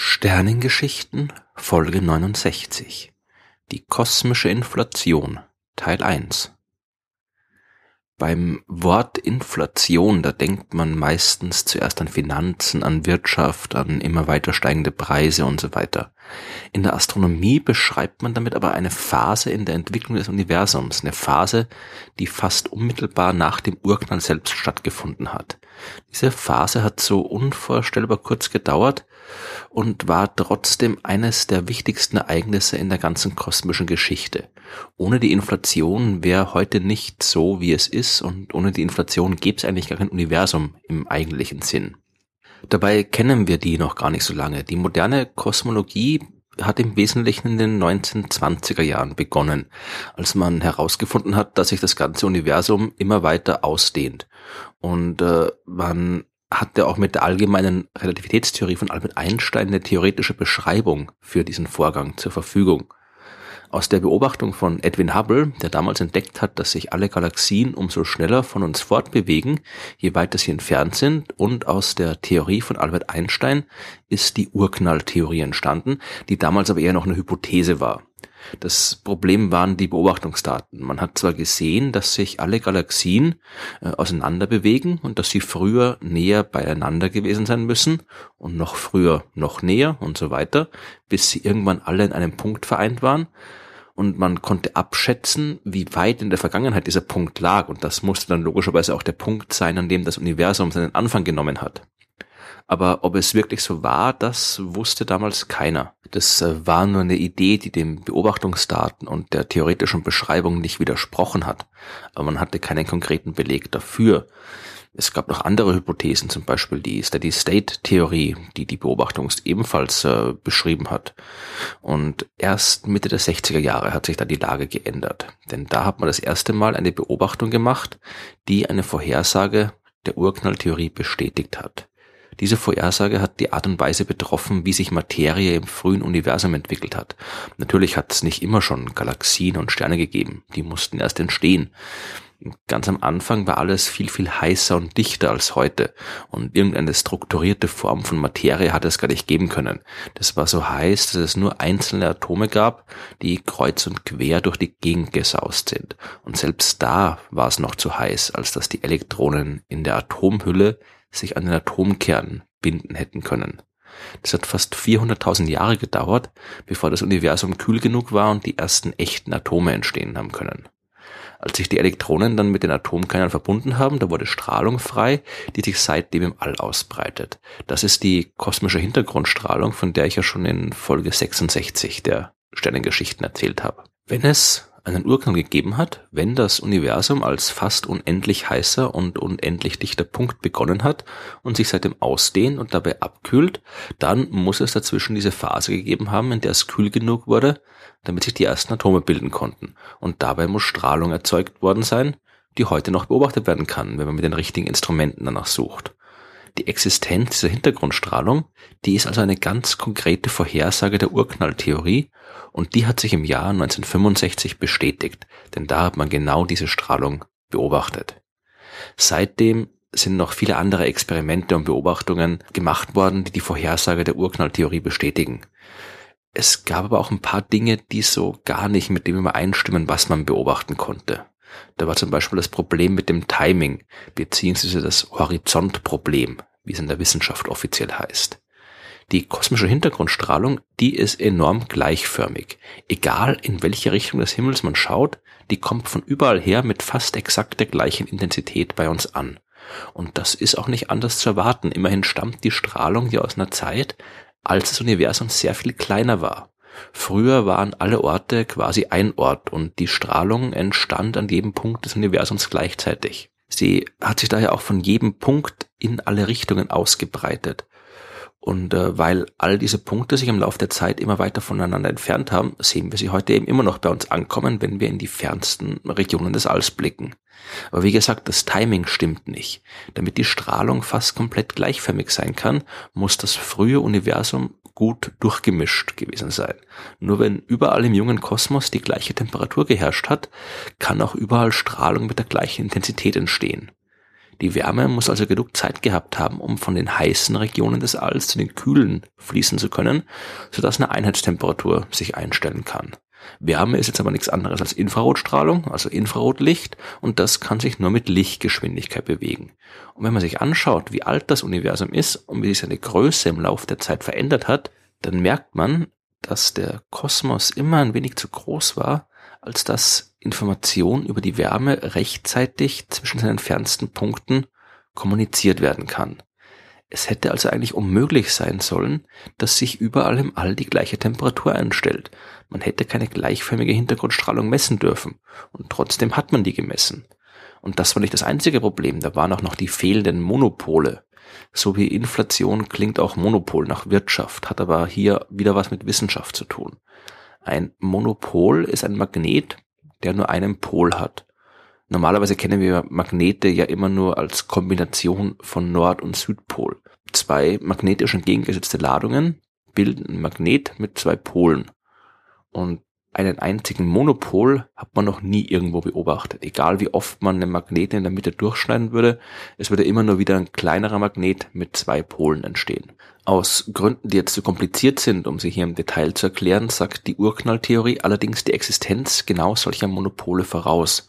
Sternengeschichten 0.00 1.32
Folge 1.56 2.00
69 2.00 3.12
Die 3.72 3.84
kosmische 3.84 4.48
Inflation 4.48 5.40
Teil 5.74 6.04
1 6.04 6.56
beim 8.18 8.64
Wort 8.66 9.16
Inflation, 9.16 10.22
da 10.22 10.32
denkt 10.32 10.74
man 10.74 10.98
meistens 10.98 11.64
zuerst 11.64 12.00
an 12.00 12.08
Finanzen, 12.08 12.82
an 12.82 13.06
Wirtschaft, 13.06 13.76
an 13.76 14.00
immer 14.00 14.26
weiter 14.26 14.52
steigende 14.52 14.90
Preise 14.90 15.46
und 15.46 15.60
so 15.60 15.72
weiter. 15.74 16.12
In 16.72 16.82
der 16.82 16.94
Astronomie 16.94 17.60
beschreibt 17.60 18.22
man 18.22 18.34
damit 18.34 18.56
aber 18.56 18.72
eine 18.72 18.90
Phase 18.90 19.50
in 19.50 19.64
der 19.64 19.76
Entwicklung 19.76 20.16
des 20.16 20.28
Universums, 20.28 21.02
eine 21.02 21.12
Phase, 21.12 21.68
die 22.18 22.26
fast 22.26 22.72
unmittelbar 22.72 23.32
nach 23.32 23.60
dem 23.60 23.78
Urknall 23.84 24.20
selbst 24.20 24.52
stattgefunden 24.52 25.32
hat. 25.32 25.58
Diese 26.10 26.32
Phase 26.32 26.82
hat 26.82 26.98
so 26.98 27.20
unvorstellbar 27.20 28.18
kurz 28.18 28.50
gedauert 28.50 29.06
und 29.70 30.08
war 30.08 30.34
trotzdem 30.34 30.98
eines 31.02 31.46
der 31.46 31.68
wichtigsten 31.68 32.16
Ereignisse 32.16 32.76
in 32.76 32.88
der 32.88 32.98
ganzen 32.98 33.36
kosmischen 33.36 33.86
Geschichte. 33.86 34.48
Ohne 34.96 35.20
die 35.20 35.32
Inflation 35.32 36.24
wäre 36.24 36.54
heute 36.54 36.80
nicht 36.80 37.22
so, 37.22 37.60
wie 37.60 37.72
es 37.72 37.86
ist 37.86 38.22
und 38.22 38.54
ohne 38.54 38.72
die 38.72 38.82
Inflation 38.82 39.36
gäbe 39.36 39.58
es 39.58 39.64
eigentlich 39.64 39.88
gar 39.88 39.98
kein 39.98 40.08
Universum 40.08 40.74
im 40.88 41.08
eigentlichen 41.08 41.62
Sinn. 41.62 41.96
Dabei 42.68 43.04
kennen 43.04 43.46
wir 43.46 43.58
die 43.58 43.78
noch 43.78 43.94
gar 43.94 44.10
nicht 44.10 44.24
so 44.24 44.34
lange. 44.34 44.64
Die 44.64 44.76
moderne 44.76 45.26
Kosmologie 45.26 46.20
hat 46.60 46.80
im 46.80 46.96
Wesentlichen 46.96 47.48
in 47.48 47.58
den 47.58 47.82
1920er 47.82 48.82
Jahren 48.82 49.14
begonnen, 49.14 49.66
als 50.14 50.34
man 50.34 50.60
herausgefunden 50.60 51.36
hat, 51.36 51.56
dass 51.56 51.68
sich 51.68 51.80
das 51.80 51.96
ganze 51.96 52.26
Universum 52.26 52.92
immer 52.98 53.22
weiter 53.22 53.64
ausdehnt. 53.64 54.28
Und 54.80 55.22
äh, 55.22 55.50
man 55.66 56.24
hatte 56.52 56.86
auch 56.86 56.96
mit 56.96 57.14
der 57.14 57.22
allgemeinen 57.22 57.88
Relativitätstheorie 57.96 58.76
von 58.76 58.90
Albert 58.90 59.16
Einstein 59.16 59.68
eine 59.68 59.80
theoretische 59.80 60.34
Beschreibung 60.34 61.12
für 61.20 61.44
diesen 61.44 61.66
Vorgang 61.66 62.16
zur 62.16 62.32
Verfügung. 62.32 62.92
Aus 63.70 63.90
der 63.90 64.00
Beobachtung 64.00 64.54
von 64.54 64.82
Edwin 64.82 65.14
Hubble, 65.14 65.52
der 65.60 65.68
damals 65.68 66.00
entdeckt 66.00 66.40
hat, 66.40 66.58
dass 66.58 66.72
sich 66.72 66.94
alle 66.94 67.10
Galaxien 67.10 67.74
umso 67.74 68.02
schneller 68.04 68.42
von 68.42 68.62
uns 68.62 68.80
fortbewegen, 68.80 69.60
je 69.98 70.14
weiter 70.14 70.38
sie 70.38 70.52
entfernt 70.52 70.94
sind, 70.94 71.38
und 71.38 71.66
aus 71.66 71.94
der 71.94 72.22
Theorie 72.22 72.62
von 72.62 72.78
Albert 72.78 73.10
Einstein 73.10 73.64
ist 74.08 74.38
die 74.38 74.48
Urknalltheorie 74.48 75.40
entstanden, 75.40 75.98
die 76.30 76.38
damals 76.38 76.70
aber 76.70 76.80
eher 76.80 76.94
noch 76.94 77.04
eine 77.04 77.16
Hypothese 77.16 77.78
war. 77.78 78.07
Das 78.60 78.96
Problem 78.96 79.52
waren 79.52 79.76
die 79.76 79.88
Beobachtungsdaten. 79.88 80.82
Man 80.82 81.00
hat 81.00 81.18
zwar 81.18 81.34
gesehen, 81.34 81.92
dass 81.92 82.14
sich 82.14 82.40
alle 82.40 82.60
Galaxien 82.60 83.36
äh, 83.80 83.90
auseinander 83.90 84.46
bewegen 84.46 84.98
und 85.02 85.18
dass 85.18 85.30
sie 85.30 85.40
früher 85.40 85.98
näher 86.00 86.42
beieinander 86.42 87.10
gewesen 87.10 87.46
sein 87.46 87.64
müssen 87.64 88.02
und 88.36 88.56
noch 88.56 88.76
früher 88.76 89.24
noch 89.34 89.62
näher 89.62 89.96
und 90.00 90.18
so 90.18 90.30
weiter, 90.30 90.68
bis 91.08 91.30
sie 91.30 91.40
irgendwann 91.40 91.82
alle 91.82 92.04
in 92.04 92.12
einem 92.12 92.32
Punkt 92.32 92.66
vereint 92.66 93.02
waren. 93.02 93.26
Und 93.94 94.16
man 94.16 94.42
konnte 94.42 94.76
abschätzen, 94.76 95.58
wie 95.64 95.86
weit 95.92 96.22
in 96.22 96.30
der 96.30 96.38
Vergangenheit 96.38 96.86
dieser 96.86 97.00
Punkt 97.00 97.40
lag. 97.40 97.68
Und 97.68 97.82
das 97.82 98.04
musste 98.04 98.28
dann 98.28 98.42
logischerweise 98.42 98.94
auch 98.94 99.02
der 99.02 99.10
Punkt 99.10 99.52
sein, 99.52 99.76
an 99.76 99.88
dem 99.88 100.04
das 100.04 100.18
Universum 100.18 100.70
seinen 100.70 100.94
Anfang 100.94 101.24
genommen 101.24 101.60
hat. 101.60 101.82
Aber 102.66 103.00
ob 103.02 103.14
es 103.14 103.34
wirklich 103.34 103.62
so 103.62 103.82
war, 103.82 104.12
das 104.12 104.60
wusste 104.62 105.06
damals 105.06 105.48
keiner. 105.48 105.94
Das 106.10 106.42
äh, 106.42 106.66
war 106.66 106.86
nur 106.86 107.00
eine 107.02 107.16
Idee, 107.16 107.58
die 107.58 107.70
den 107.70 108.02
Beobachtungsdaten 108.04 109.08
und 109.08 109.32
der 109.32 109.48
theoretischen 109.48 110.02
Beschreibung 110.02 110.60
nicht 110.60 110.80
widersprochen 110.80 111.46
hat. 111.46 111.66
Aber 112.14 112.24
man 112.24 112.40
hatte 112.40 112.58
keinen 112.58 112.86
konkreten 112.86 113.32
Beleg 113.32 113.70
dafür. 113.72 114.26
Es 114.94 115.12
gab 115.12 115.28
noch 115.28 115.42
andere 115.42 115.74
Hypothesen, 115.74 116.28
zum 116.28 116.44
Beispiel 116.44 116.80
die 116.80 117.02
Steady-State-Theorie, 117.02 118.36
die 118.56 118.66
die 118.66 118.76
Beobachtung 118.76 119.30
ebenfalls 119.44 120.04
äh, 120.04 120.34
beschrieben 120.42 120.90
hat. 120.90 121.14
Und 121.80 122.26
erst 122.36 122.88
Mitte 122.88 123.08
der 123.08 123.20
60er 123.20 123.58
Jahre 123.58 123.92
hat 123.92 124.06
sich 124.06 124.16
da 124.16 124.24
die 124.24 124.36
Lage 124.36 124.66
geändert. 124.66 125.26
Denn 125.50 125.66
da 125.66 125.84
hat 125.84 126.00
man 126.00 126.08
das 126.08 126.18
erste 126.18 126.52
Mal 126.52 126.74
eine 126.74 126.90
Beobachtung 126.90 127.50
gemacht, 127.50 127.98
die 128.48 128.68
eine 128.68 128.82
Vorhersage 128.82 129.72
der 130.06 130.16
Urknalltheorie 130.16 130.90
bestätigt 130.90 131.58
hat. 131.58 131.88
Diese 132.40 132.56
Vorhersage 132.56 133.20
hat 133.20 133.40
die 133.40 133.52
Art 133.52 133.66
und 133.66 133.80
Weise 133.80 134.04
betroffen, 134.04 134.64
wie 134.64 134.72
sich 134.72 134.90
Materie 134.90 135.56
im 135.56 135.66
frühen 135.66 136.02
Universum 136.02 136.54
entwickelt 136.54 136.96
hat. 136.96 137.16
Natürlich 137.56 137.96
hat 137.96 138.12
es 138.12 138.22
nicht 138.22 138.42
immer 138.42 138.62
schon 138.62 138.94
Galaxien 138.94 139.56
und 139.56 139.72
Sterne 139.72 139.96
gegeben, 139.96 140.44
die 140.54 140.62
mussten 140.62 141.00
erst 141.00 141.20
entstehen. 141.20 141.70
Ganz 142.68 142.88
am 142.88 142.98
Anfang 143.00 143.48
war 143.48 143.58
alles 143.58 143.88
viel, 143.88 144.08
viel 144.08 144.30
heißer 144.30 144.76
und 144.76 144.96
dichter 144.96 145.30
als 145.30 145.56
heute 145.56 145.92
und 146.30 146.54
irgendeine 146.54 146.94
strukturierte 146.94 147.66
Form 147.66 148.04
von 148.04 148.16
Materie 148.16 148.72
hat 148.72 148.84
es 148.84 148.98
gar 148.98 149.08
nicht 149.08 149.26
geben 149.26 149.48
können. 149.48 149.80
Das 150.14 150.36
war 150.36 150.46
so 150.46 150.68
heiß, 150.68 151.06
dass 151.06 151.16
es 151.16 151.36
nur 151.36 151.60
einzelne 151.60 152.08
Atome 152.08 152.46
gab, 152.46 152.84
die 153.22 153.38
kreuz 153.38 153.88
und 153.88 154.04
quer 154.04 154.40
durch 154.40 154.56
die 154.56 154.72
Gegend 154.72 155.12
gesaust 155.12 155.70
sind. 155.70 155.96
Und 156.22 156.36
selbst 156.36 156.80
da 156.80 157.18
war 157.32 157.48
es 157.48 157.58
noch 157.58 157.74
zu 157.74 157.98
heiß, 157.98 158.30
als 158.36 158.52
dass 158.52 158.68
die 158.68 158.84
Elektronen 158.84 159.62
in 159.66 159.82
der 159.82 159.96
Atomhülle 159.96 160.78
sich 161.10 161.36
an 161.36 161.44
den 161.44 161.54
Atomkern 161.54 162.42
binden 162.60 162.94
hätten 162.94 163.22
können. 163.22 163.62
Das 164.22 164.34
hat 164.34 164.46
fast 164.46 164.74
400.000 164.74 165.48
Jahre 165.48 165.76
gedauert, 165.76 166.30
bevor 166.66 166.90
das 166.90 167.02
Universum 167.02 167.56
kühl 167.58 167.80
genug 167.80 168.12
war 168.12 168.30
und 168.30 168.46
die 168.46 168.58
ersten 168.58 168.92
echten 168.94 169.32
Atome 169.32 169.72
entstehen 169.72 170.16
haben 170.16 170.32
können. 170.32 170.68
Als 171.38 171.56
sich 171.56 171.68
die 171.68 171.78
Elektronen 171.78 172.36
dann 172.36 172.50
mit 172.50 172.64
den 172.64 172.70
Atomkernen 172.70 173.30
verbunden 173.30 173.78
haben, 173.78 174.00
da 174.00 174.10
wurde 174.10 174.26
Strahlung 174.26 174.78
frei, 174.80 175.22
die 175.54 175.60
sich 175.60 175.78
seitdem 175.80 176.22
im 176.22 176.34
All 176.38 176.56
ausbreitet. 176.56 177.38
Das 177.68 177.84
ist 177.84 178.02
die 178.02 178.32
kosmische 178.36 178.80
Hintergrundstrahlung, 178.80 179.72
von 179.72 179.92
der 179.92 180.06
ich 180.06 180.16
ja 180.16 180.24
schon 180.24 180.44
in 180.44 180.72
Folge 180.72 181.12
66 181.12 182.02
der 182.02 182.32
Sternengeschichten 182.52 183.24
erzählt 183.24 183.62
habe. 183.62 183.84
Wenn 184.06 184.22
es 184.22 184.68
einen 184.94 185.06
Urknall 185.06 185.34
gegeben 185.34 185.76
hat, 185.76 186.06
wenn 186.10 186.34
das 186.34 186.60
Universum 186.60 187.22
als 187.22 187.50
fast 187.50 187.86
unendlich 187.86 188.50
heißer 188.50 188.94
und 188.94 189.18
unendlich 189.18 189.78
dichter 189.78 190.04
Punkt 190.04 190.40
begonnen 190.40 190.82
hat 190.82 191.04
und 191.42 191.56
sich 191.56 191.68
seitdem 191.68 191.94
ausdehnt 192.00 192.58
und 192.58 192.74
dabei 192.74 193.00
abkühlt, 193.00 193.60
dann 193.98 194.28
muss 194.30 194.60
es 194.60 194.72
dazwischen 194.72 195.14
diese 195.14 195.32
Phase 195.32 195.72
gegeben 195.72 196.10
haben, 196.10 196.32
in 196.32 196.40
der 196.40 196.52
es 196.52 196.66
kühl 196.66 196.90
genug 196.90 197.26
wurde, 197.26 197.60
damit 198.04 198.24
sich 198.24 198.34
die 198.34 198.44
ersten 198.44 198.72
Atome 198.72 199.00
bilden 199.00 199.30
konnten. 199.30 199.74
Und 200.00 200.22
dabei 200.22 200.46
muss 200.46 200.62
Strahlung 200.62 201.12
erzeugt 201.12 201.62
worden 201.62 201.82
sein, 201.82 202.16
die 202.56 202.64
heute 202.64 202.90
noch 202.90 203.06
beobachtet 203.06 203.46
werden 203.46 203.66
kann, 203.66 203.98
wenn 203.98 204.06
man 204.06 204.16
mit 204.16 204.24
den 204.24 204.32
richtigen 204.32 204.66
Instrumenten 204.66 205.24
danach 205.24 205.46
sucht. 205.46 205.94
Die 206.56 206.66
Existenz 206.66 207.40
dieser 207.40 207.48
Hintergrundstrahlung, 207.48 208.46
die 208.84 208.94
ist 208.94 209.06
also 209.06 209.20
eine 209.20 209.36
ganz 209.36 209.78
konkrete 209.78 210.30
Vorhersage 210.30 210.98
der 210.98 211.12
Urknalltheorie 211.12 212.10
und 212.52 212.74
die 212.74 212.86
hat 212.86 213.00
sich 213.00 213.12
im 213.12 213.24
Jahr 213.24 213.50
1965 213.50 214.58
bestätigt, 214.58 215.26
denn 215.54 215.66
da 215.66 215.82
hat 215.82 215.96
man 215.96 216.08
genau 216.08 216.44
diese 216.44 216.68
Strahlung 216.68 217.24
beobachtet. 217.50 218.22
Seitdem 218.96 219.68
sind 219.92 220.16
noch 220.16 220.32
viele 220.32 220.56
andere 220.56 220.86
Experimente 220.86 221.56
und 221.56 221.64
Beobachtungen 221.64 222.42
gemacht 222.52 222.94
worden, 222.94 223.24
die 223.24 223.32
die 223.32 223.40
Vorhersage 223.40 224.04
der 224.04 224.16
Urknalltheorie 224.16 224.80
bestätigen. 224.80 225.42
Es 226.34 226.64
gab 226.64 226.84
aber 226.84 227.00
auch 227.00 227.10
ein 227.10 227.20
paar 227.20 227.42
Dinge, 227.42 227.78
die 227.90 228.02
so 228.02 228.38
gar 228.44 228.68
nicht 228.68 228.90
mit 228.90 229.06
dem 229.06 229.18
übereinstimmen, 229.18 229.88
was 229.88 230.08
man 230.08 230.24
beobachten 230.24 230.76
konnte. 230.76 231.24
Da 231.76 231.86
war 231.86 231.96
zum 231.96 232.10
Beispiel 232.10 232.36
das 232.36 232.48
Problem 232.48 232.94
mit 232.94 233.08
dem 233.08 233.28
Timing, 233.28 233.84
beziehungsweise 234.14 234.80
das 234.80 235.10
Horizontproblem, 235.10 236.38
wie 236.64 236.72
es 236.72 236.78
in 236.78 236.88
der 236.88 236.98
Wissenschaft 236.98 237.48
offiziell 237.48 237.92
heißt. 237.92 238.40
Die 239.10 239.26
kosmische 239.26 239.66
Hintergrundstrahlung, 239.66 240.60
die 240.80 240.94
ist 240.94 241.18
enorm 241.18 241.66
gleichförmig. 241.66 242.58
Egal 242.88 243.38
in 243.40 243.62
welche 243.62 243.90
Richtung 243.90 244.20
des 244.20 244.32
Himmels 244.32 244.62
man 244.62 244.74
schaut, 244.74 245.18
die 245.50 245.56
kommt 245.58 245.88
von 245.88 246.02
überall 246.02 246.40
her 246.40 246.62
mit 246.62 246.82
fast 246.82 247.16
exakt 247.16 247.58
der 247.58 247.66
gleichen 247.66 248.06
Intensität 248.06 248.76
bei 248.76 248.90
uns 248.90 249.14
an. 249.14 249.40
Und 249.94 250.18
das 250.18 250.34
ist 250.34 250.56
auch 250.56 250.68
nicht 250.68 250.90
anders 250.90 251.18
zu 251.18 251.30
erwarten. 251.30 251.72
Immerhin 251.72 252.04
stammt 252.04 252.44
die 252.44 252.50
Strahlung 252.50 253.08
ja 253.08 253.22
aus 253.22 253.36
einer 253.36 253.50
Zeit, 253.50 253.96
als 254.44 254.70
das 254.70 254.80
Universum 254.80 255.30
sehr 255.30 255.54
viel 255.54 255.72
kleiner 255.72 256.20
war. 256.20 256.50
Früher 256.92 257.46
waren 257.46 257.74
alle 257.74 258.02
Orte 258.02 258.44
quasi 258.44 258.86
ein 258.90 259.12
Ort 259.16 259.52
und 259.52 259.78
die 259.78 259.88
Strahlung 259.88 260.52
entstand 260.52 261.16
an 261.16 261.28
jedem 261.28 261.52
Punkt 261.52 261.84
des 261.84 261.96
Universums 261.96 262.50
gleichzeitig. 262.50 263.30
Sie 263.48 263.86
hat 264.00 264.20
sich 264.20 264.28
daher 264.28 264.52
auch 264.52 264.60
von 264.60 264.80
jedem 264.80 265.14
Punkt 265.14 265.68
in 265.78 266.00
alle 266.00 266.28
Richtungen 266.28 266.70
ausgebreitet. 266.70 267.66
Und 268.48 268.72
äh, 268.72 268.96
weil 268.96 269.26
all 269.36 269.58
diese 269.58 269.76
Punkte 269.76 270.16
sich 270.16 270.26
im 270.26 270.38
Laufe 270.38 270.56
der 270.56 270.70
Zeit 270.70 271.00
immer 271.00 271.18
weiter 271.18 271.42
voneinander 271.42 271.90
entfernt 271.90 272.32
haben, 272.32 272.56
sehen 272.58 272.90
wir 272.90 272.98
sie 272.98 273.10
heute 273.10 273.34
eben 273.34 273.46
immer 273.46 273.62
noch 273.62 273.76
bei 273.76 273.90
uns 273.90 274.10
ankommen, 274.10 274.62
wenn 274.62 274.80
wir 274.80 274.88
in 274.88 274.96
die 274.96 275.06
fernsten 275.06 275.80
Regionen 275.84 276.32
des 276.32 276.46
Alls 276.46 276.70
blicken. 276.70 277.14
Aber 277.70 277.82
wie 277.82 277.92
gesagt, 277.92 278.26
das 278.26 278.46
Timing 278.46 278.86
stimmt 278.86 279.28
nicht. 279.28 279.62
Damit 279.92 280.16
die 280.16 280.24
Strahlung 280.24 280.82
fast 280.82 281.14
komplett 281.14 281.56
gleichförmig 281.56 282.08
sein 282.08 282.34
kann, 282.34 282.64
muss 282.94 283.18
das 283.18 283.34
frühe 283.34 283.80
Universum 283.80 284.54
gut 284.74 285.12
durchgemischt 285.20 285.98
gewesen 285.98 286.30
sein. 286.30 286.54
Nur 287.00 287.18
wenn 287.18 287.40
überall 287.48 287.84
im 287.84 287.92
jungen 287.92 288.22
Kosmos 288.22 288.70
die 288.70 288.80
gleiche 288.80 289.12
Temperatur 289.12 289.66
geherrscht 289.66 290.08
hat, 290.08 290.30
kann 290.78 291.02
auch 291.02 291.14
überall 291.14 291.52
Strahlung 291.52 292.06
mit 292.06 292.18
der 292.18 292.24
gleichen 292.24 292.62
Intensität 292.62 293.14
entstehen. 293.14 293.72
Die 294.40 294.54
Wärme 294.54 294.88
muss 294.88 295.10
also 295.10 295.26
genug 295.26 295.56
Zeit 295.56 295.82
gehabt 295.82 296.18
haben, 296.18 296.40
um 296.40 296.58
von 296.58 296.74
den 296.74 296.98
heißen 296.98 297.34
Regionen 297.34 297.80
des 297.80 297.96
Alls 297.96 298.28
zu 298.28 298.38
den 298.38 298.54
kühlen 298.54 299.02
fließen 299.16 299.58
zu 299.58 299.68
können, 299.68 300.04
sodass 300.50 300.78
eine 300.78 300.90
Einheitstemperatur 300.90 301.86
sich 301.90 302.16
einstellen 302.16 302.64
kann. 302.64 302.92
Wärme 303.40 303.78
ist 303.78 303.88
jetzt 303.88 304.00
aber 304.00 304.12
nichts 304.12 304.28
anderes 304.28 304.60
als 304.60 304.72
Infrarotstrahlung, 304.72 305.66
also 305.68 305.88
Infrarotlicht, 305.88 306.76
und 307.00 307.18
das 307.18 307.40
kann 307.40 307.60
sich 307.60 307.78
nur 307.78 307.90
mit 307.90 308.08
Lichtgeschwindigkeit 308.08 309.04
bewegen. 309.04 309.52
Und 309.94 310.04
wenn 310.04 310.12
man 310.12 310.20
sich 310.20 310.40
anschaut, 310.40 310.92
wie 310.92 311.02
alt 311.02 311.30
das 311.30 311.42
Universum 311.42 311.92
ist 311.92 312.16
und 312.16 312.42
wie 312.42 312.48
sich 312.48 312.58
seine 312.58 312.78
Größe 312.78 313.28
im 313.28 313.40
Laufe 313.40 313.66
der 313.66 313.78
Zeit 313.78 314.04
verändert 314.04 314.48
hat, 314.48 314.70
dann 315.02 315.20
merkt 315.20 315.54
man, 315.54 315.88
dass 316.22 316.54
der 316.54 316.82
Kosmos 316.90 317.50
immer 317.50 317.78
ein 317.78 317.94
wenig 317.94 318.16
zu 318.16 318.28
groß 318.28 318.76
war, 318.76 319.08
als 319.40 319.64
dass 319.64 320.07
Information 320.20 321.06
über 321.06 321.20
die 321.20 321.38
Wärme 321.38 321.94
rechtzeitig 321.94 322.88
zwischen 322.88 323.20
seinen 323.20 323.38
fernsten 323.38 323.88
Punkten 323.88 324.46
kommuniziert 324.94 325.60
werden 325.60 325.86
kann. 325.86 326.22
Es 326.90 327.10
hätte 327.10 327.32
also 327.32 327.50
eigentlich 327.50 327.74
unmöglich 327.74 328.32
sein 328.32 328.60
sollen, 328.60 329.06
dass 329.36 329.58
sich 329.58 329.80
überall 329.80 330.18
im 330.18 330.36
All 330.36 330.54
die 330.54 330.66
gleiche 330.66 330.98
Temperatur 330.98 331.54
einstellt. 331.54 332.10
Man 332.48 332.62
hätte 332.62 332.86
keine 332.86 333.08
gleichförmige 333.08 333.72
Hintergrundstrahlung 333.72 334.48
messen 334.48 334.78
dürfen. 334.78 335.20
Und 335.52 335.68
trotzdem 335.68 336.16
hat 336.16 336.32
man 336.32 336.44
die 336.44 336.54
gemessen. 336.54 337.06
Und 337.60 337.78
das 337.78 337.94
war 337.94 338.00
nicht 338.00 338.14
das 338.14 338.22
einzige 338.22 338.60
Problem. 338.60 339.00
Da 339.00 339.14
waren 339.14 339.32
auch 339.34 339.42
noch 339.42 339.54
die 339.54 339.68
fehlenden 339.68 340.20
Monopole. 340.20 341.04
So 341.52 341.76
wie 341.76 341.88
Inflation 341.88 342.68
klingt 342.68 342.98
auch 342.98 343.16
Monopol 343.16 343.66
nach 343.66 343.90
Wirtschaft, 343.90 344.48
hat 344.48 344.60
aber 344.60 344.86
hier 344.86 345.26
wieder 345.28 345.54
was 345.54 345.70
mit 345.70 345.84
Wissenschaft 345.84 346.36
zu 346.36 346.44
tun. 346.44 346.76
Ein 347.42 347.72
Monopol 347.78 348.64
ist 348.64 348.84
ein 348.84 348.96
Magnet, 348.96 349.56
der 350.02 350.14
nur 350.14 350.28
einen 350.28 350.58
Pol 350.58 350.94
hat. 350.94 351.26
Normalerweise 351.88 352.36
kennen 352.36 352.60
wir 352.60 352.84
Magnete 352.88 353.48
ja 353.48 353.64
immer 353.64 353.88
nur 353.88 354.18
als 354.18 354.46
Kombination 354.46 355.36
von 355.40 355.72
Nord- 355.72 356.02
und 356.02 356.16
Südpol. 356.16 356.80
Zwei 357.12 357.58
magnetisch 357.62 358.14
entgegengesetzte 358.14 358.76
Ladungen 358.76 359.40
bilden 359.74 360.06
ein 360.06 360.20
Magnet 360.20 360.78
mit 360.78 360.98
zwei 360.98 361.16
Polen. 361.16 361.70
Und 362.50 362.82
einen 363.18 363.40
einzigen 363.40 363.84
Monopol 363.84 364.68
hat 364.76 364.94
man 364.94 365.04
noch 365.04 365.22
nie 365.22 365.44
irgendwo 365.44 365.80
beobachtet. 365.80 366.44
Egal 366.44 366.78
wie 366.78 366.94
oft 366.94 367.20
man 367.20 367.36
einen 367.36 367.50
Magnet 367.50 367.92
in 367.92 368.04
der 368.04 368.12
Mitte 368.12 368.30
durchschneiden 368.30 368.92
würde, 368.92 369.18
es 369.56 369.70
würde 369.70 369.82
immer 369.82 370.04
nur 370.04 370.18
wieder 370.18 370.36
ein 370.36 370.52
kleinerer 370.52 371.00
Magnet 371.00 371.48
mit 371.52 371.76
zwei 371.76 372.02
Polen 372.02 372.44
entstehen. 372.44 372.92
Aus 373.24 373.70
Gründen, 373.74 374.08
die 374.08 374.18
jetzt 374.18 374.34
zu 374.34 374.42
kompliziert 374.42 375.00
sind, 375.00 375.26
um 375.26 375.40
sie 375.40 375.50
hier 375.50 375.64
im 375.64 375.74
Detail 375.74 376.14
zu 376.14 376.26
erklären, 376.26 376.68
sagt 376.68 377.08
die 377.08 377.16
Urknalltheorie 377.16 378.00
allerdings 378.02 378.44
die 378.44 378.52
Existenz 378.52 379.26
genau 379.26 379.56
solcher 379.56 379.88
Monopole 379.88 380.44
voraus. 380.44 381.08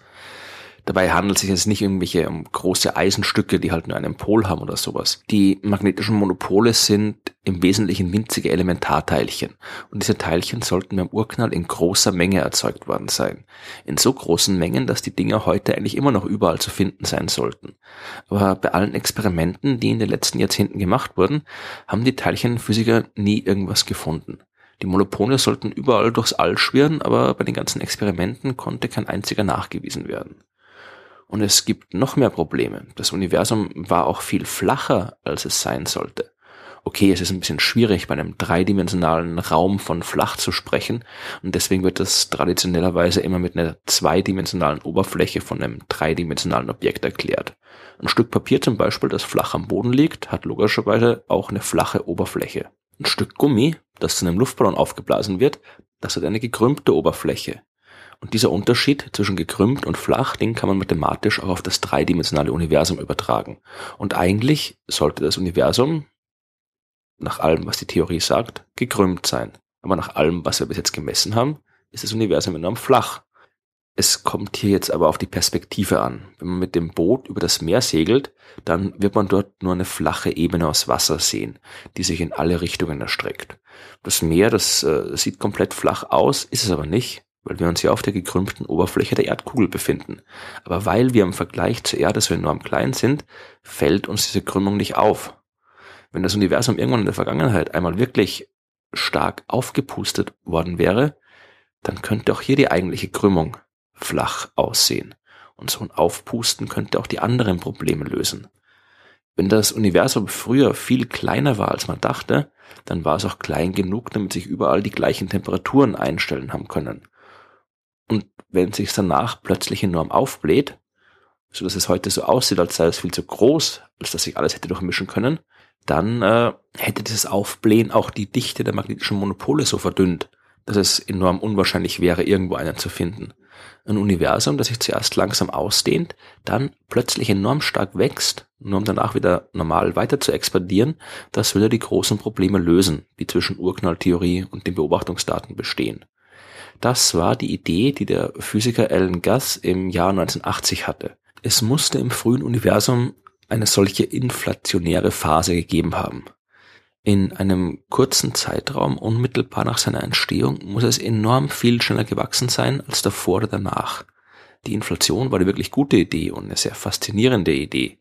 Dabei 0.89 1.11
handelt 1.11 1.37
es 1.37 1.41
sich 1.41 1.51
jetzt 1.51 1.67
nicht 1.67 1.83
irgendwelche 1.83 2.27
um 2.27 2.45
große 2.45 2.97
Eisenstücke, 2.97 3.59
die 3.59 3.71
halt 3.71 3.87
nur 3.87 3.95
einen 3.95 4.15
Pol 4.15 4.47
haben 4.47 4.63
oder 4.63 4.75
sowas. 4.75 5.21
Die 5.29 5.59
magnetischen 5.61 6.15
Monopole 6.15 6.73
sind 6.73 7.15
im 7.43 7.61
Wesentlichen 7.61 8.11
winzige 8.11 8.49
Elementarteilchen. 8.49 9.53
Und 9.91 10.01
diese 10.01 10.17
Teilchen 10.17 10.63
sollten 10.63 10.95
beim 10.95 11.09
Urknall 11.09 11.53
in 11.53 11.67
großer 11.67 12.11
Menge 12.11 12.39
erzeugt 12.39 12.87
worden 12.87 13.07
sein. 13.07 13.43
In 13.85 13.97
so 13.97 14.11
großen 14.11 14.57
Mengen, 14.57 14.87
dass 14.87 15.03
die 15.03 15.15
Dinger 15.15 15.45
heute 15.45 15.77
eigentlich 15.77 15.95
immer 15.95 16.11
noch 16.11 16.25
überall 16.25 16.57
zu 16.57 16.71
finden 16.71 17.05
sein 17.05 17.27
sollten. 17.27 17.75
Aber 18.27 18.55
bei 18.55 18.71
allen 18.71 18.95
Experimenten, 18.95 19.79
die 19.79 19.91
in 19.91 19.99
den 19.99 20.09
letzten 20.09 20.39
Jahrzehnten 20.39 20.79
gemacht 20.79 21.17
wurden, 21.17 21.43
haben 21.87 22.03
die 22.03 22.15
Teilchenphysiker 22.15 23.03
nie 23.13 23.41
irgendwas 23.41 23.85
gefunden. 23.85 24.39
Die 24.81 24.87
Monopole 24.87 25.37
sollten 25.37 25.71
überall 25.71 26.11
durchs 26.11 26.33
All 26.33 26.57
schwirren, 26.57 27.03
aber 27.03 27.35
bei 27.35 27.43
den 27.43 27.53
ganzen 27.53 27.79
Experimenten 27.79 28.57
konnte 28.57 28.87
kein 28.87 29.07
einziger 29.07 29.43
nachgewiesen 29.43 30.07
werden. 30.07 30.37
Und 31.29 31.41
es 31.41 31.63
gibt 31.63 31.93
noch 31.93 32.15
mehr 32.15 32.31
Probleme. 32.31 32.87
Das 32.95 33.11
Universum 33.11 33.69
war 33.75 34.07
auch 34.07 34.21
viel 34.21 34.45
flacher, 34.45 35.17
als 35.23 35.45
es 35.45 35.61
sein 35.61 35.85
sollte. 35.85 36.31
Okay, 36.83 37.11
es 37.11 37.21
ist 37.21 37.29
ein 37.29 37.39
bisschen 37.39 37.59
schwierig, 37.59 38.07
bei 38.07 38.15
einem 38.15 38.35
dreidimensionalen 38.39 39.37
Raum 39.37 39.77
von 39.77 40.01
flach 40.01 40.37
zu 40.37 40.51
sprechen. 40.51 41.05
Und 41.43 41.53
deswegen 41.53 41.83
wird 41.83 41.99
das 41.99 42.31
traditionellerweise 42.31 43.21
immer 43.21 43.37
mit 43.37 43.55
einer 43.55 43.77
zweidimensionalen 43.85 44.81
Oberfläche 44.81 45.39
von 45.39 45.61
einem 45.61 45.81
dreidimensionalen 45.87 46.71
Objekt 46.71 47.05
erklärt. 47.05 47.55
Ein 47.99 48.07
Stück 48.07 48.31
Papier 48.31 48.59
zum 48.59 48.77
Beispiel, 48.77 49.09
das 49.09 49.21
flach 49.21 49.53
am 49.53 49.67
Boden 49.67 49.93
liegt, 49.93 50.31
hat 50.31 50.45
logischerweise 50.45 51.25
auch 51.27 51.51
eine 51.51 51.61
flache 51.61 52.07
Oberfläche. 52.07 52.71
Ein 52.99 53.05
Stück 53.05 53.35
Gummi, 53.35 53.75
das 53.99 54.17
zu 54.17 54.25
einem 54.25 54.39
Luftballon 54.39 54.73
aufgeblasen 54.73 55.39
wird, 55.39 55.59
das 56.01 56.15
hat 56.15 56.23
eine 56.23 56.39
gekrümmte 56.39 56.95
Oberfläche. 56.95 57.61
Und 58.21 58.33
dieser 58.33 58.51
Unterschied 58.51 59.09
zwischen 59.13 59.37
gekrümmt 59.37 59.85
und 59.85 59.97
flach, 59.97 60.35
den 60.35 60.53
kann 60.53 60.67
man 60.67 60.77
mathematisch 60.77 61.41
auch 61.41 61.47
auf 61.47 61.61
das 61.61 61.79
dreidimensionale 61.79 62.51
Universum 62.51 62.99
übertragen. 62.99 63.59
Und 63.97 64.13
eigentlich 64.13 64.77
sollte 64.87 65.23
das 65.23 65.37
Universum, 65.37 66.05
nach 67.17 67.39
allem, 67.39 67.65
was 67.65 67.77
die 67.77 67.85
Theorie 67.85 68.19
sagt, 68.19 68.65
gekrümmt 68.75 69.25
sein. 69.25 69.51
Aber 69.81 69.95
nach 69.95 70.15
allem, 70.15 70.43
was 70.43 70.59
wir 70.59 70.67
bis 70.67 70.77
jetzt 70.77 70.91
gemessen 70.91 71.35
haben, 71.35 71.59
ist 71.91 72.03
das 72.03 72.13
Universum 72.13 72.55
enorm 72.55 72.75
flach. 72.75 73.23
Es 73.95 74.23
kommt 74.23 74.55
hier 74.55 74.69
jetzt 74.69 74.91
aber 74.91 75.09
auf 75.09 75.17
die 75.17 75.25
Perspektive 75.25 76.01
an. 76.01 76.25
Wenn 76.37 76.47
man 76.49 76.59
mit 76.59 76.75
dem 76.75 76.91
Boot 76.91 77.27
über 77.27 77.41
das 77.41 77.61
Meer 77.61 77.81
segelt, 77.81 78.33
dann 78.63 78.93
wird 78.97 79.15
man 79.15 79.27
dort 79.27 79.61
nur 79.61 79.73
eine 79.73 79.85
flache 79.85 80.35
Ebene 80.35 80.67
aus 80.67 80.87
Wasser 80.87 81.19
sehen, 81.19 81.59
die 81.97 82.03
sich 82.03 82.21
in 82.21 82.31
alle 82.31 82.61
Richtungen 82.61 83.01
erstreckt. 83.01 83.59
Das 84.03 84.21
Meer, 84.21 84.49
das 84.49 84.83
äh, 84.83 85.17
sieht 85.17 85.39
komplett 85.39 85.73
flach 85.73 86.03
aus, 86.03 86.45
ist 86.45 86.63
es 86.63 86.71
aber 86.71 86.85
nicht, 86.85 87.23
weil 87.43 87.59
wir 87.59 87.67
uns 87.67 87.81
ja 87.81 87.91
auf 87.91 88.01
der 88.01 88.13
gekrümmten 88.13 88.65
Oberfläche 88.65 89.15
der 89.15 89.25
Erdkugel 89.25 89.67
befinden. 89.67 90.21
Aber 90.63 90.85
weil 90.85 91.13
wir 91.13 91.23
im 91.23 91.33
Vergleich 91.33 91.83
zur 91.83 91.99
Erde 91.99 92.21
so 92.21 92.33
enorm 92.33 92.61
klein 92.61 92.93
sind, 92.93 93.25
fällt 93.61 94.07
uns 94.07 94.27
diese 94.27 94.43
Krümmung 94.43 94.77
nicht 94.77 94.97
auf. 94.97 95.35
Wenn 96.11 96.23
das 96.23 96.35
Universum 96.35 96.77
irgendwann 96.77 97.01
in 97.01 97.05
der 97.05 97.13
Vergangenheit 97.13 97.73
einmal 97.75 97.97
wirklich 97.97 98.49
stark 98.93 99.43
aufgepustet 99.47 100.33
worden 100.43 100.77
wäre, 100.77 101.17
dann 101.83 102.01
könnte 102.01 102.33
auch 102.33 102.41
hier 102.41 102.55
die 102.55 102.71
eigentliche 102.71 103.09
Krümmung 103.09 103.57
flach 103.93 104.49
aussehen. 104.55 105.15
Und 105.55 105.69
so 105.69 105.81
ein 105.81 105.91
Aufpusten 105.91 106.69
könnte 106.69 106.99
auch 106.99 107.07
die 107.07 107.19
anderen 107.19 107.59
Probleme 107.59 108.05
lösen. 108.05 108.47
Wenn 109.35 109.49
das 109.49 109.71
Universum 109.71 110.27
früher 110.27 110.73
viel 110.73 111.05
kleiner 111.05 111.57
war, 111.57 111.71
als 111.71 111.87
man 111.87 112.01
dachte, 112.01 112.51
dann 112.85 113.05
war 113.05 113.17
es 113.17 113.25
auch 113.25 113.39
klein 113.39 113.73
genug, 113.73 114.09
damit 114.11 114.33
sich 114.33 114.45
überall 114.45 114.81
die 114.81 114.89
gleichen 114.89 115.29
Temperaturen 115.29 115.95
einstellen 115.95 116.53
haben 116.53 116.67
können. 116.67 117.07
Und 118.09 118.25
wenn 118.49 118.73
sich 118.73 118.91
danach 118.91 119.41
plötzlich 119.41 119.83
enorm 119.83 120.11
aufbläht, 120.11 120.77
so 121.51 121.63
dass 121.63 121.75
es 121.75 121.89
heute 121.89 122.09
so 122.09 122.23
aussieht, 122.23 122.59
als 122.59 122.75
sei 122.75 122.85
es 122.85 122.99
viel 122.99 123.11
zu 123.11 123.23
groß, 123.23 123.81
als 123.99 124.11
dass 124.11 124.23
sich 124.23 124.37
alles 124.37 124.55
hätte 124.55 124.67
durchmischen 124.67 125.07
können, 125.07 125.39
dann 125.85 126.21
äh, 126.21 126.53
hätte 126.77 127.03
dieses 127.03 127.25
Aufblähen 127.25 127.91
auch 127.91 128.09
die 128.09 128.29
Dichte 128.31 128.63
der 128.63 128.75
magnetischen 128.75 129.17
Monopole 129.17 129.65
so 129.65 129.77
verdünnt, 129.77 130.29
dass 130.65 130.77
es 130.77 130.99
enorm 130.99 131.39
unwahrscheinlich 131.39 131.99
wäre, 131.99 132.23
irgendwo 132.23 132.55
einen 132.55 132.77
zu 132.77 132.89
finden. 132.89 133.33
Ein 133.85 133.97
Universum, 133.97 134.57
das 134.57 134.67
sich 134.67 134.79
zuerst 134.79 135.15
langsam 135.15 135.49
ausdehnt, 135.49 136.15
dann 136.45 136.71
plötzlich 136.89 137.29
enorm 137.29 137.61
stark 137.61 137.97
wächst, 137.97 138.47
nur 138.59 138.77
um 138.77 138.83
danach 138.83 139.15
wieder 139.15 139.49
normal 139.53 139.95
weiter 139.95 140.19
zu 140.19 140.31
expandieren, 140.31 140.95
das 141.31 141.55
würde 141.55 141.69
die 141.69 141.79
großen 141.79 142.17
Probleme 142.17 142.59
lösen, 142.59 143.05
die 143.19 143.25
zwischen 143.25 143.57
Urknalltheorie 143.57 144.45
und 144.49 144.67
den 144.67 144.75
Beobachtungsdaten 144.75 145.55
bestehen. 145.55 146.05
Das 146.81 147.13
war 147.13 147.35
die 147.35 147.53
Idee, 147.53 147.91
die 147.91 148.05
der 148.05 148.31
Physiker 148.39 148.89
Alan 148.89 149.21
Guss 149.21 149.57
im 149.57 149.89
Jahr 149.89 150.09
1980 150.09 150.87
hatte. 150.87 151.17
Es 151.41 151.61
musste 151.61 151.99
im 151.99 152.11
frühen 152.11 152.43
Universum 152.43 153.15
eine 153.49 153.65
solche 153.65 154.03
inflationäre 154.03 155.11
Phase 155.11 155.55
gegeben 155.55 155.95
haben. 155.95 156.25
In 157.03 157.33
einem 157.33 157.83
kurzen 157.89 158.35
Zeitraum 158.35 158.97
unmittelbar 158.97 159.65
nach 159.65 159.77
seiner 159.77 160.03
Entstehung 160.03 160.59
muss 160.63 160.83
es 160.83 160.97
enorm 160.97 161.49
viel 161.49 161.81
schneller 161.81 162.03
gewachsen 162.03 162.49
sein 162.49 162.81
als 162.81 163.01
davor 163.01 163.37
oder 163.37 163.47
danach. 163.47 164.05
Die 164.67 164.73
Inflation 164.73 165.31
war 165.31 165.39
eine 165.39 165.45
wirklich 165.45 165.71
gute 165.71 165.97
Idee 165.97 166.31
und 166.31 166.45
eine 166.45 166.57
sehr 166.57 166.75
faszinierende 166.75 167.53
Idee. 167.53 167.99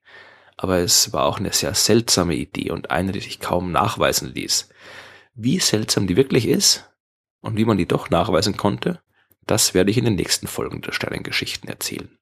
Aber 0.57 0.79
es 0.79 1.13
war 1.13 1.25
auch 1.25 1.39
eine 1.39 1.53
sehr 1.53 1.75
seltsame 1.75 2.35
Idee 2.35 2.71
und 2.73 2.91
eine, 2.91 3.13
die 3.13 3.21
sich 3.21 3.39
kaum 3.39 3.71
nachweisen 3.71 4.35
ließ. 4.35 4.69
Wie 5.35 5.61
seltsam 5.61 6.09
die 6.09 6.17
wirklich 6.17 6.49
ist, 6.49 6.88
und 7.41 7.57
wie 7.57 7.65
man 7.65 7.79
die 7.79 7.87
doch 7.87 8.11
nachweisen 8.11 8.57
konnte, 8.57 9.01
das 9.47 9.75
werde 9.75 9.91
ich 9.91 9.99
in 9.99 10.05
den 10.05 10.17
nächsten 10.17 10.47
Folgen 10.47 10.83
der 10.83 10.93
Sternengeschichten 10.93 11.69
erzählen. 11.69 12.19